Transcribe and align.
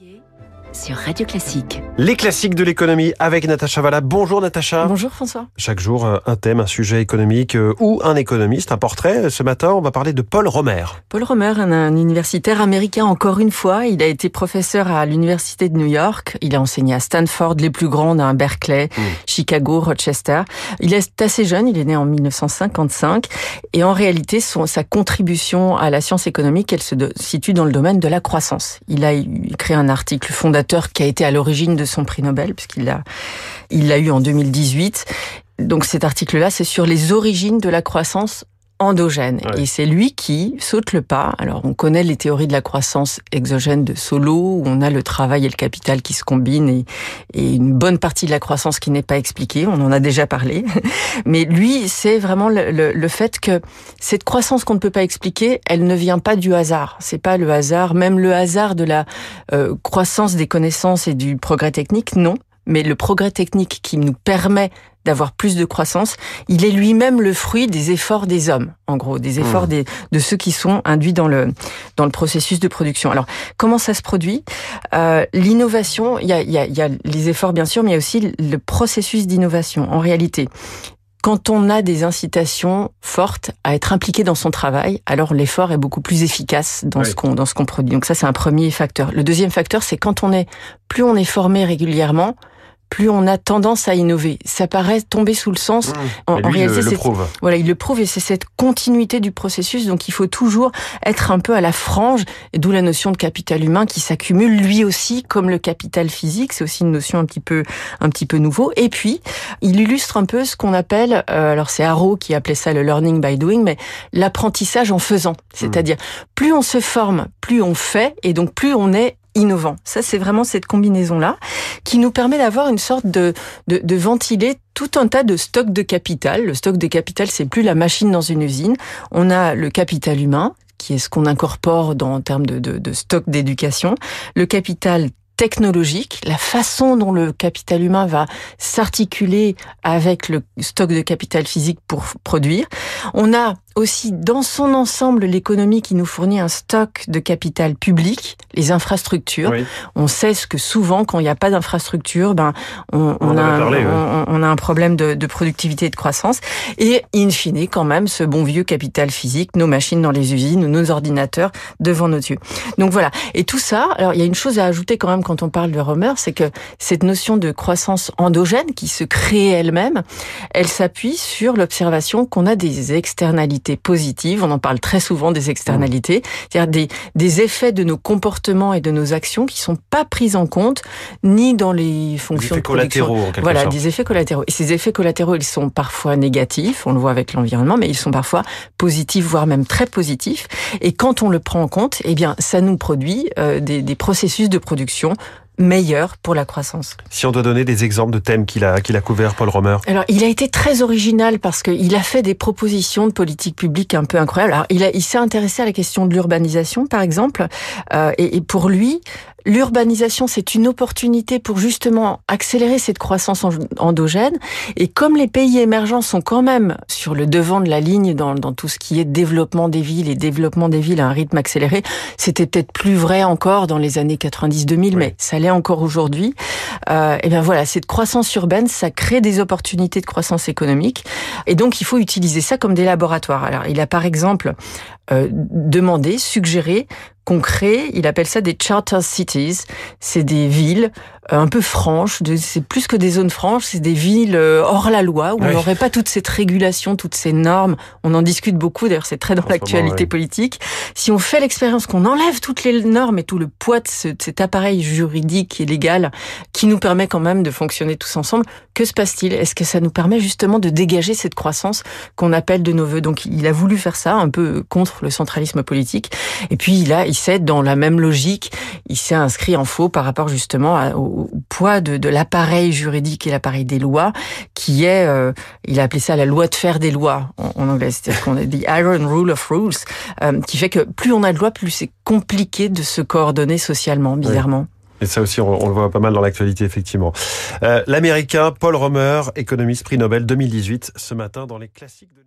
février 0.00 0.22
sur 0.72 0.96
Radio 0.96 1.26
Classique. 1.26 1.82
Les 1.98 2.16
classiques 2.16 2.54
de 2.54 2.62
l'économie 2.62 3.12
avec 3.18 3.46
Natacha 3.46 3.82
Valla. 3.82 4.00
Bonjour 4.00 4.40
Natacha. 4.40 4.86
Bonjour 4.86 5.10
François. 5.10 5.46
Chaque 5.56 5.80
jour, 5.80 6.06
un 6.24 6.36
thème, 6.36 6.60
un 6.60 6.66
sujet 6.66 7.02
économique 7.02 7.56
euh, 7.56 7.74
ou 7.80 8.00
un 8.04 8.14
économiste, 8.16 8.70
un 8.72 8.76
portrait. 8.76 9.30
Ce 9.30 9.42
matin, 9.42 9.72
on 9.72 9.80
va 9.80 9.90
parler 9.90 10.12
de 10.12 10.22
Paul 10.22 10.46
Romer. 10.46 10.84
Paul 11.08 11.24
Romer, 11.24 11.54
un, 11.58 11.72
un 11.72 11.96
universitaire 11.96 12.60
américain 12.60 13.04
encore 13.04 13.40
une 13.40 13.50
fois. 13.50 13.86
Il 13.86 14.02
a 14.02 14.06
été 14.06 14.28
professeur 14.28 14.90
à 14.90 15.04
l'université 15.06 15.68
de 15.68 15.76
New 15.76 15.86
York. 15.86 16.38
Il 16.40 16.54
a 16.54 16.60
enseigné 16.60 16.94
à 16.94 17.00
Stanford, 17.00 17.56
les 17.58 17.70
plus 17.70 17.88
grandes, 17.88 18.20
à 18.20 18.32
Berkeley, 18.32 18.88
Chicago, 19.26 19.80
Rochester. 19.80 20.42
Il 20.78 20.94
est 20.94 21.20
assez 21.20 21.44
jeune, 21.44 21.68
il 21.68 21.78
est 21.78 21.84
né 21.84 21.96
en 21.96 22.04
1955. 22.04 23.26
Et 23.72 23.82
en 23.82 23.92
réalité, 23.92 24.40
son, 24.40 24.66
sa 24.66 24.84
contribution 24.84 25.76
à 25.76 25.90
la 25.90 26.00
science 26.00 26.26
économique, 26.26 26.72
elle 26.72 26.82
se 26.82 26.94
situe 27.16 27.54
dans 27.54 27.64
le 27.64 27.72
domaine 27.72 27.98
de 27.98 28.08
la 28.08 28.20
croissance. 28.20 28.80
Il 28.88 29.04
a 29.04 29.12
écrit 29.12 29.74
un 29.74 29.88
article 29.88 30.32
fondateur 30.32 30.59
qui 30.92 31.02
a 31.02 31.06
été 31.06 31.24
à 31.24 31.30
l'origine 31.30 31.76
de 31.76 31.84
son 31.84 32.04
prix 32.04 32.22
Nobel, 32.22 32.54
puisqu'il 32.54 32.84
l'a 32.84 33.02
il 33.70 33.88
l'a 33.88 33.98
eu 33.98 34.10
en 34.10 34.20
2018. 34.20 35.04
Donc 35.58 35.84
cet 35.84 36.04
article-là, 36.04 36.50
c'est 36.50 36.64
sur 36.64 36.86
les 36.86 37.12
origines 37.12 37.58
de 37.58 37.68
la 37.68 37.82
croissance 37.82 38.44
endogène. 38.80 39.36
Ouais. 39.54 39.62
Et 39.62 39.66
c'est 39.66 39.86
lui 39.86 40.12
qui 40.12 40.56
saute 40.58 40.92
le 40.92 41.02
pas. 41.02 41.34
Alors, 41.38 41.60
on 41.64 41.74
connaît 41.74 42.02
les 42.02 42.16
théories 42.16 42.46
de 42.48 42.52
la 42.52 42.62
croissance 42.62 43.20
exogène 43.30 43.84
de 43.84 43.94
Solo, 43.94 44.34
où 44.34 44.62
on 44.66 44.80
a 44.82 44.90
le 44.90 45.02
travail 45.02 45.44
et 45.46 45.48
le 45.48 45.54
capital 45.54 46.02
qui 46.02 46.12
se 46.14 46.24
combinent 46.24 46.68
et, 46.68 46.84
et 47.34 47.54
une 47.54 47.72
bonne 47.74 47.98
partie 47.98 48.26
de 48.26 48.30
la 48.30 48.40
croissance 48.40 48.80
qui 48.80 48.90
n'est 48.90 49.02
pas 49.02 49.16
expliquée. 49.18 49.66
On 49.66 49.74
en 49.82 49.92
a 49.92 50.00
déjà 50.00 50.26
parlé. 50.26 50.64
Mais 51.26 51.44
lui, 51.44 51.88
c'est 51.88 52.18
vraiment 52.18 52.48
le, 52.48 52.70
le- 52.72 52.92
le 52.92 53.08
fait 53.08 53.38
que 53.38 53.60
cette 54.00 54.24
croissance 54.24 54.64
qu'on 54.64 54.74
ne 54.74 54.78
peut 54.80 54.90
pas 54.90 55.02
expliquer, 55.04 55.60
elle 55.66 55.84
ne 55.84 55.94
vient 55.94 56.18
pas 56.18 56.34
du 56.34 56.54
hasard. 56.54 56.96
C'est 57.00 57.18
pas 57.18 57.36
le 57.36 57.52
hasard, 57.52 57.94
même 57.94 58.18
le 58.18 58.34
hasard 58.34 58.74
de 58.74 58.84
la 58.84 59.04
euh, 59.52 59.74
croissance 59.82 60.34
des 60.34 60.46
connaissances 60.48 61.06
et 61.06 61.14
du 61.14 61.36
progrès 61.36 61.70
technique, 61.70 62.16
non. 62.16 62.34
Mais 62.66 62.82
le 62.82 62.94
progrès 62.94 63.30
technique 63.30 63.80
qui 63.82 63.96
nous 63.96 64.12
permet 64.12 64.70
d'avoir 65.04 65.32
plus 65.32 65.56
de 65.56 65.64
croissance, 65.64 66.16
il 66.48 66.64
est 66.64 66.70
lui-même 66.70 67.20
le 67.20 67.32
fruit 67.32 67.66
des 67.66 67.90
efforts 67.90 68.26
des 68.26 68.50
hommes, 68.50 68.72
en 68.86 68.96
gros, 68.96 69.18
des 69.18 69.40
efforts 69.40 69.66
des, 69.66 69.84
de 70.12 70.18
ceux 70.18 70.36
qui 70.36 70.52
sont 70.52 70.82
induits 70.84 71.12
dans 71.14 71.28
le, 71.28 71.52
dans 71.96 72.04
le 72.04 72.10
processus 72.10 72.60
de 72.60 72.68
production. 72.68 73.10
Alors, 73.10 73.26
comment 73.56 73.78
ça 73.78 73.94
se 73.94 74.02
produit? 74.02 74.44
Euh, 74.94 75.24
L'innovation, 75.32 76.18
il 76.18 76.28
y 76.28 76.32
a, 76.32 76.42
y, 76.42 76.58
a, 76.58 76.66
y 76.66 76.82
a 76.82 76.88
les 77.04 77.28
efforts 77.28 77.52
bien 77.52 77.64
sûr, 77.64 77.82
mais 77.82 77.90
il 77.90 77.92
y 77.92 77.96
a 77.96 77.98
aussi 77.98 78.32
le 78.38 78.56
processus 78.58 79.26
d'innovation. 79.26 79.90
En 79.92 79.98
réalité, 80.00 80.48
quand 81.22 81.50
on 81.50 81.68
a 81.68 81.82
des 81.82 82.02
incitations 82.02 82.90
fortes 83.02 83.50
à 83.62 83.74
être 83.74 83.92
impliqué 83.92 84.24
dans 84.24 84.34
son 84.34 84.50
travail, 84.50 85.02
alors 85.04 85.34
l'effort 85.34 85.70
est 85.70 85.76
beaucoup 85.76 86.00
plus 86.00 86.22
efficace 86.22 86.82
dans 86.86 87.00
Oui. 87.00 87.06
ce 87.10 87.14
qu'on 87.14 87.34
dans 87.34 87.44
ce 87.44 87.52
qu'on 87.52 87.66
produit. 87.66 87.90
Donc 87.92 88.06
ça 88.06 88.14
c'est 88.14 88.24
un 88.26 88.32
premier 88.32 88.70
facteur. 88.70 89.12
Le 89.12 89.22
deuxième 89.22 89.50
facteur 89.50 89.82
c'est 89.82 89.98
quand 89.98 90.22
on 90.22 90.32
est 90.32 90.46
plus 90.88 91.02
on 91.02 91.16
est 91.16 91.24
formé 91.24 91.66
régulièrement, 91.66 92.36
plus 92.90 93.08
on 93.08 93.26
a 93.26 93.38
tendance 93.38 93.88
à 93.88 93.94
innover. 93.94 94.38
Ça 94.44 94.66
paraît 94.66 95.00
tomber 95.00 95.32
sous 95.32 95.50
le 95.50 95.56
sens. 95.56 95.92
En, 96.26 96.38
Et 96.38 96.44
en 96.44 96.50
réalité, 96.50 96.82
le, 96.82 96.90
le 96.90 96.96
prouve. 96.96 97.26
voilà, 97.40 97.56
il 97.56 97.66
le 97.66 97.74
prouve 97.76 98.00
et 98.00 98.06
c'est 98.06 98.20
cette 98.20 98.44
continuité 98.56 99.20
du 99.20 99.30
processus. 99.30 99.86
Donc, 99.86 100.08
il 100.08 100.12
faut 100.12 100.26
toujours 100.26 100.72
être 101.06 101.30
un 101.30 101.38
peu 101.38 101.54
à 101.54 101.60
la 101.60 101.72
frange, 101.72 102.24
d'où 102.54 102.72
la 102.72 102.82
notion 102.82 103.12
de 103.12 103.16
capital 103.16 103.64
humain 103.64 103.86
qui 103.86 104.00
s'accumule 104.00 104.60
lui 104.60 104.84
aussi, 104.84 105.22
comme 105.22 105.48
le 105.48 105.58
capital 105.58 106.10
physique. 106.10 106.52
C'est 106.52 106.64
aussi 106.64 106.82
une 106.82 106.90
notion 106.90 107.18
un 107.20 107.24
petit 107.24 107.40
peu, 107.40 107.62
un 108.00 108.10
petit 108.10 108.26
peu 108.26 108.38
nouveau. 108.38 108.72
Et 108.76 108.88
puis, 108.88 109.20
il 109.62 109.78
illustre 109.80 110.16
un 110.16 110.24
peu 110.24 110.44
ce 110.44 110.56
qu'on 110.56 110.74
appelle, 110.74 111.24
euh, 111.30 111.52
alors 111.52 111.70
c'est 111.70 111.84
Harrow 111.84 112.16
qui 112.16 112.34
appelait 112.34 112.56
ça 112.56 112.72
le 112.72 112.82
learning 112.82 113.20
by 113.20 113.38
doing, 113.38 113.62
mais 113.62 113.76
l'apprentissage 114.12 114.90
en 114.90 114.98
faisant. 114.98 115.34
C'est-à-dire, 115.54 115.96
plus 116.34 116.52
on 116.52 116.62
se 116.62 116.80
forme, 116.80 117.28
plus 117.40 117.62
on 117.62 117.74
fait, 117.74 118.16
et 118.24 118.32
donc 118.32 118.52
plus 118.52 118.74
on 118.74 118.92
est 118.92 119.16
innovant. 119.40 119.76
Ça, 119.84 120.02
c'est 120.02 120.18
vraiment 120.18 120.44
cette 120.44 120.66
combinaison-là 120.66 121.36
qui 121.84 121.98
nous 121.98 122.10
permet 122.10 122.38
d'avoir 122.38 122.68
une 122.68 122.78
sorte 122.78 123.06
de, 123.06 123.34
de, 123.66 123.96
ventiler 123.96 124.56
tout 124.74 124.90
un 124.96 125.08
tas 125.08 125.22
de 125.22 125.36
stocks 125.36 125.72
de 125.72 125.82
capital. 125.82 126.44
Le 126.44 126.54
stock 126.54 126.76
de 126.76 126.86
capital, 126.86 127.28
c'est 127.28 127.46
plus 127.46 127.62
la 127.62 127.74
machine 127.74 128.10
dans 128.10 128.20
une 128.20 128.42
usine. 128.42 128.76
On 129.10 129.30
a 129.30 129.54
le 129.54 129.70
capital 129.70 130.20
humain, 130.20 130.54
qui 130.78 130.94
est 130.94 130.98
ce 130.98 131.08
qu'on 131.08 131.26
incorpore 131.26 131.94
dans, 131.94 132.14
en 132.14 132.20
termes 132.20 132.46
de, 132.46 132.58
de, 132.58 132.78
de 132.78 132.92
stock 132.92 133.24
d'éducation. 133.26 133.94
Le 134.34 134.46
capital 134.46 135.10
technologique, 135.40 136.20
la 136.26 136.36
façon 136.36 136.98
dont 136.98 137.12
le 137.12 137.32
capital 137.32 137.82
humain 137.82 138.04
va 138.04 138.26
s'articuler 138.58 139.56
avec 139.82 140.28
le 140.28 140.42
stock 140.58 140.90
de 140.90 141.00
capital 141.00 141.46
physique 141.46 141.78
pour 141.88 142.04
produire. 142.24 142.66
On 143.14 143.32
a 143.32 143.54
aussi 143.76 144.12
dans 144.12 144.42
son 144.42 144.74
ensemble 144.74 145.24
l'économie 145.24 145.82
qui 145.82 145.94
nous 145.94 146.04
fournit 146.04 146.40
un 146.40 146.48
stock 146.48 147.04
de 147.08 147.18
capital 147.18 147.74
public, 147.74 148.36
les 148.54 148.72
infrastructures. 148.72 149.50
Oui. 149.50 149.64
On 149.94 150.08
sait 150.08 150.34
ce 150.34 150.46
que 150.46 150.58
souvent, 150.58 151.04
quand 151.04 151.18
il 151.18 151.22
n'y 151.22 151.28
a 151.28 151.34
pas 151.36 151.50
d'infrastructure, 151.50 152.34
ben, 152.34 152.52
on, 152.92 153.16
On 153.20 153.28
en 153.28 153.34
on 153.34 153.38
a, 153.38 153.42
un, 153.42 153.58
parlé, 153.58 153.78
ouais. 153.78 153.86
on, 153.86 154.24
on 154.28 154.42
a 154.42 154.46
un 154.46 154.56
problème 154.56 154.96
de, 154.96 155.14
de 155.14 155.26
productivité 155.26 155.86
et 155.86 155.90
de 155.90 155.96
croissance. 155.96 156.40
Et 156.78 157.02
in 157.14 157.30
fine, 157.30 157.68
quand 157.68 157.84
même, 157.84 158.08
ce 158.08 158.24
bon 158.24 158.44
vieux 158.44 158.64
capital 158.64 159.10
physique, 159.10 159.54
nos 159.56 159.66
machines 159.66 160.02
dans 160.02 160.10
les 160.10 160.34
usines, 160.34 160.66
nos 160.66 160.90
ordinateurs 160.90 161.52
devant 161.78 162.08
nos 162.08 162.18
yeux. 162.18 162.38
Donc 162.78 162.90
voilà. 162.90 163.10
Et 163.34 163.44
tout 163.44 163.58
ça, 163.58 163.88
alors 163.96 164.14
il 164.14 164.20
y 164.20 164.22
a 164.22 164.26
une 164.26 164.34
chose 164.34 164.58
à 164.58 164.64
ajouter 164.64 164.98
quand 164.98 165.08
même 165.08 165.22
quand 165.22 165.42
on 165.42 165.48
parle 165.48 165.70
de 165.70 165.80
Romer, 165.80 166.12
c'est 166.16 166.32
que 166.32 166.50
cette 166.78 167.02
notion 167.02 167.36
de 167.36 167.52
croissance 167.52 168.10
endogène 168.18 168.74
qui 168.74 168.88
se 168.88 169.04
crée 169.04 169.48
elle-même, 169.48 170.02
elle 170.54 170.68
s'appuie 170.68 171.16
sur 171.16 171.54
l'observation 171.54 172.26
qu'on 172.26 172.46
a 172.46 172.56
des 172.56 172.94
externalités 172.94 173.59
positives. 173.76 174.42
On 174.44 174.50
en 174.50 174.58
parle 174.58 174.80
très 174.80 175.00
souvent 175.00 175.32
des 175.32 175.50
externalités, 175.50 176.22
c'est-à-dire 176.50 176.70
des, 176.70 176.88
des 177.14 177.40
effets 177.40 177.72
de 177.72 177.84
nos 177.84 177.96
comportements 177.96 178.74
et 178.74 178.80
de 178.80 178.90
nos 178.90 179.12
actions 179.12 179.46
qui 179.46 179.60
sont 179.60 179.76
pas 179.90 180.04
pris 180.04 180.36
en 180.36 180.46
compte 180.46 180.82
ni 181.22 181.54
dans 181.54 181.72
les 181.72 182.12
Des 182.12 182.18
fonctions 182.18 182.54
effets 182.56 182.60
de 182.60 182.60
production. 182.62 183.06
collatéraux, 183.06 183.38
en 183.38 183.42
Voilà, 183.42 183.60
sorte. 183.62 183.72
des 183.72 183.88
effets 183.88 184.04
collatéraux. 184.04 184.44
Et 184.46 184.50
ces 184.50 184.72
effets 184.72 184.92
collatéraux, 184.92 185.36
ils 185.36 185.42
sont 185.42 185.70
parfois 185.70 186.16
négatifs, 186.16 186.86
on 186.86 186.92
le 186.92 186.98
voit 186.98 187.10
avec 187.10 187.32
l'environnement, 187.34 187.76
mais 187.76 187.88
ils 187.88 187.96
sont 187.96 188.10
parfois 188.10 188.42
positifs, 188.78 189.24
voire 189.26 189.46
même 189.46 189.66
très 189.66 189.86
positifs. 189.86 190.48
Et 190.80 190.92
quand 190.92 191.22
on 191.22 191.28
le 191.28 191.38
prend 191.38 191.62
en 191.62 191.68
compte, 191.68 192.00
eh 192.04 192.14
bien, 192.14 192.34
ça 192.38 192.60
nous 192.60 192.76
produit 192.76 193.30
euh, 193.38 193.60
des, 193.60 193.82
des 193.82 193.94
processus 193.94 194.48
de 194.48 194.58
production 194.58 195.12
meilleurs 195.60 196.16
pour 196.16 196.34
la 196.34 196.44
croissance. 196.44 196.96
Si 197.10 197.26
on 197.26 197.30
doit 197.32 197.42
donner 197.42 197.64
des 197.64 197.84
exemples 197.84 198.12
de 198.12 198.18
thèmes 198.18 198.46
qu'il 198.46 198.64
a, 198.64 198.80
qu'il 198.80 198.96
a 198.96 199.00
couverts, 199.00 199.34
Paul 199.34 199.48
Romer. 199.50 199.76
Alors, 199.86 200.04
il 200.08 200.24
a 200.24 200.26
été 200.26 200.48
très 200.48 200.82
original 200.82 201.38
parce 201.38 201.62
qu'il 201.62 201.94
a 201.94 202.00
fait 202.02 202.22
des 202.22 202.34
propositions 202.34 203.06
de 203.06 203.12
politique 203.12 203.56
publique 203.56 203.94
un 203.94 204.04
peu 204.04 204.18
incroyables. 204.18 204.52
Alors, 204.54 204.66
il, 204.70 204.82
a- 204.82 204.90
il 204.90 205.02
s'est 205.02 205.18
intéressé 205.18 205.62
à 205.62 205.66
la 205.66 205.72
question 205.72 206.06
de 206.06 206.14
l'urbanisation, 206.14 206.86
par 206.86 207.02
exemple, 207.02 207.46
euh, 207.92 208.12
et, 208.18 208.36
et 208.36 208.40
pour 208.40 208.68
lui, 208.68 209.00
l'urbanisation, 209.46 210.26
c'est 210.26 210.54
une 210.54 210.68
opportunité 210.68 211.38
pour 211.38 211.58
justement 211.58 212.20
accélérer 212.28 212.78
cette 212.78 212.98
croissance 212.98 213.44
en- 213.44 213.50
endogène. 213.78 214.38
Et 214.76 214.88
comme 214.88 215.16
les 215.16 215.28
pays 215.28 215.58
émergents 215.58 216.02
sont 216.02 216.20
quand 216.20 216.42
même 216.42 216.76
sur 216.88 217.14
le 217.14 217.26
devant 217.26 217.60
de 217.60 217.68
la 217.68 217.80
ligne 217.80 218.14
dans, 218.14 218.34
dans 218.34 218.52
tout 218.52 218.68
ce 218.68 218.78
qui 218.78 219.00
est 219.00 219.04
développement 219.04 219.68
des 219.68 219.80
villes 219.80 220.08
et 220.08 220.14
développement 220.14 220.68
des 220.68 220.80
villes 220.80 221.00
à 221.00 221.06
un 221.06 221.12
rythme 221.12 221.36
accéléré, 221.38 221.82
c'était 222.16 222.46
peut-être 222.46 222.72
plus 222.72 222.94
vrai 222.94 223.24
encore 223.24 223.66
dans 223.66 223.78
les 223.78 223.98
années 223.98 224.16
90-2000, 224.16 224.96
mais 224.96 225.14
ça 225.18 225.38
l'est 225.38 225.50
encore 225.50 225.82
aujourd'hui. 225.82 226.34
Euh, 226.88 227.18
et 227.22 227.28
bien 227.28 227.42
voilà, 227.42 227.66
cette 227.66 227.86
croissance 227.86 228.34
urbaine, 228.34 228.66
ça 228.68 228.90
crée 228.90 229.20
des 229.20 229.40
opportunités 229.40 230.00
de 230.00 230.06
croissance 230.06 230.48
économique. 230.48 231.04
Et 231.46 231.54
donc, 231.54 231.80
il 231.80 231.84
faut 231.84 231.98
utiliser 231.98 232.40
ça 232.40 232.58
comme 232.58 232.74
des 232.74 232.84
laboratoires. 232.84 233.44
Alors, 233.44 233.66
il 233.68 233.80
a 233.80 233.86
par 233.86 234.04
exemple 234.04 234.54
euh, 235.12 235.28
demandé, 235.32 236.18
suggéré 236.18 236.86
qu'on 237.24 237.40
crée, 237.40 237.90
il 237.94 238.06
appelle 238.06 238.26
ça 238.26 238.40
des 238.40 238.56
charter 238.60 239.00
cities. 239.02 239.62
C'est 240.00 240.24
des 240.24 240.48
villes 240.48 240.90
un 241.30 241.46
peu 241.46 241.60
franches, 241.60 242.20
c'est 242.36 242.64
plus 242.64 242.86
que 242.86 242.96
des 242.96 243.10
zones 243.10 243.30
franches, 243.30 243.64
c'est 243.66 243.80
des 243.80 243.92
villes 243.92 244.36
euh, 244.36 244.62
hors 244.64 244.90
la 244.90 245.02
loi, 245.02 245.34
où 245.34 245.38
on 245.42 245.50
n'aurait 245.52 245.74
pas 245.74 245.90
toute 245.90 246.08
cette 246.08 246.28
régulation, 246.28 246.96
toutes 246.96 247.14
ces 247.14 247.32
normes. 247.32 247.76
On 248.04 248.14
en 248.14 248.22
discute 248.22 248.56
beaucoup, 248.56 248.88
d'ailleurs 248.88 249.06
c'est 249.06 249.18
très 249.18 249.34
dans 249.34 249.44
l'actualité 249.48 250.02
oui. 250.04 250.06
politique. 250.06 250.60
Si 250.94 251.10
on 251.10 251.18
fait 251.18 251.40
l'expérience 251.40 251.86
qu'on 251.86 252.04
enlève 252.04 252.40
toutes 252.40 252.64
les 252.64 252.82
normes 252.82 253.18
et 253.18 253.22
tout 253.24 253.38
le 253.38 253.48
poids 253.48 253.80
de, 253.80 253.88
ce- 253.88 254.08
de 254.08 254.16
cet 254.20 254.40
appareil 254.40 254.82
juridique 254.82 255.60
et 255.60 255.66
légal 255.66 256.10
qui 256.52 256.66
nous 256.66 256.78
permet 256.78 257.06
quand 257.06 257.20
même 257.20 257.42
de 257.42 257.50
fonctionner 257.50 257.96
tous 257.96 258.16
ensemble, 258.16 258.44
que 258.74 258.84
se 258.84 258.92
passe-t-il? 258.92 259.32
Est-ce 259.32 259.54
que 259.54 259.64
ça 259.64 259.80
nous 259.80 259.90
permet 259.90 260.20
justement 260.20 260.58
de 260.58 260.68
dégager 260.68 261.14
cette 261.14 261.34
croissance 261.34 261.82
qu'on 262.16 262.32
appelle 262.32 262.62
de 262.62 262.72
nos 262.72 262.86
voeux? 262.86 263.00
Donc 263.00 263.24
il 263.26 263.46
a 263.46 263.52
voulu 263.52 263.76
faire 263.78 263.96
ça, 263.96 264.14
un 264.14 264.28
peu 264.30 264.62
contre 264.68 264.98
le 265.02 265.10
centralisme 265.10 265.62
politique. 265.62 266.10
Et 266.50 266.56
puis 266.56 266.90
a, 266.92 267.06
il 267.06 267.14
s'est 267.14 267.38
dans 267.38 267.62
la 267.62 267.76
même 267.76 268.00
logique, 268.00 268.52
il 268.88 268.96
s'est 268.96 269.14
inscrit 269.14 269.56
en 269.56 269.64
faux 269.64 269.88
par 269.88 270.04
rapport 270.04 270.28
justement 270.28 270.76
à- 270.76 270.94
au, 270.94 271.19
au 271.20 271.30
poids 271.48 271.80
de, 271.80 271.96
de 271.96 272.08
l'appareil 272.08 272.72
juridique 272.72 273.26
et 273.26 273.30
l'appareil 273.30 273.64
des 273.64 273.78
lois, 273.78 274.12
qui 274.54 274.84
est, 274.84 275.06
euh, 275.06 275.32
il 275.66 275.80
a 275.80 275.84
appelé 275.84 276.00
ça 276.00 276.16
la 276.16 276.24
loi 276.24 276.46
de 276.48 276.54
fer 276.54 276.78
des 276.78 276.90
lois 276.90 277.30
en, 277.36 277.52
en 277.62 277.68
anglais, 277.68 277.90
c'est-à-dire 277.90 278.22
qu'on 278.24 278.36
a 278.36 278.44
dit 278.44 278.64
iron 278.68 279.06
rule 279.08 279.30
of 279.30 279.46
rules, 279.48 279.74
euh, 280.22 280.40
qui 280.42 280.56
fait 280.56 280.68
que 280.68 280.80
plus 280.80 281.12
on 281.12 281.22
a 281.22 281.32
de 281.32 281.38
lois, 281.38 281.50
plus 281.50 281.70
c'est 281.70 281.90
compliqué 282.04 282.68
de 282.68 282.82
se 282.82 283.00
coordonner 283.00 283.58
socialement, 283.58 284.16
bizarrement. 284.16 284.66
Et 285.00 285.06
ça 285.06 285.22
aussi, 285.22 285.40
on, 285.40 285.64
on 285.64 285.68
le 285.68 285.72
voit 285.72 285.90
pas 285.90 285.98
mal 285.98 286.12
dans 286.12 286.20
l'actualité, 286.20 286.64
effectivement. 286.64 287.12
Euh, 287.62 287.82
L'Américain 287.86 288.52
Paul 288.58 288.76
Romer, 288.76 289.22
économiste 289.34 289.82
prix 289.84 289.96
Nobel 289.96 290.26
2018, 290.26 290.92
ce 290.94 291.14
matin 291.14 291.46
dans 291.46 291.58
les 291.58 291.68
classiques 291.68 292.12
de. 292.14 292.20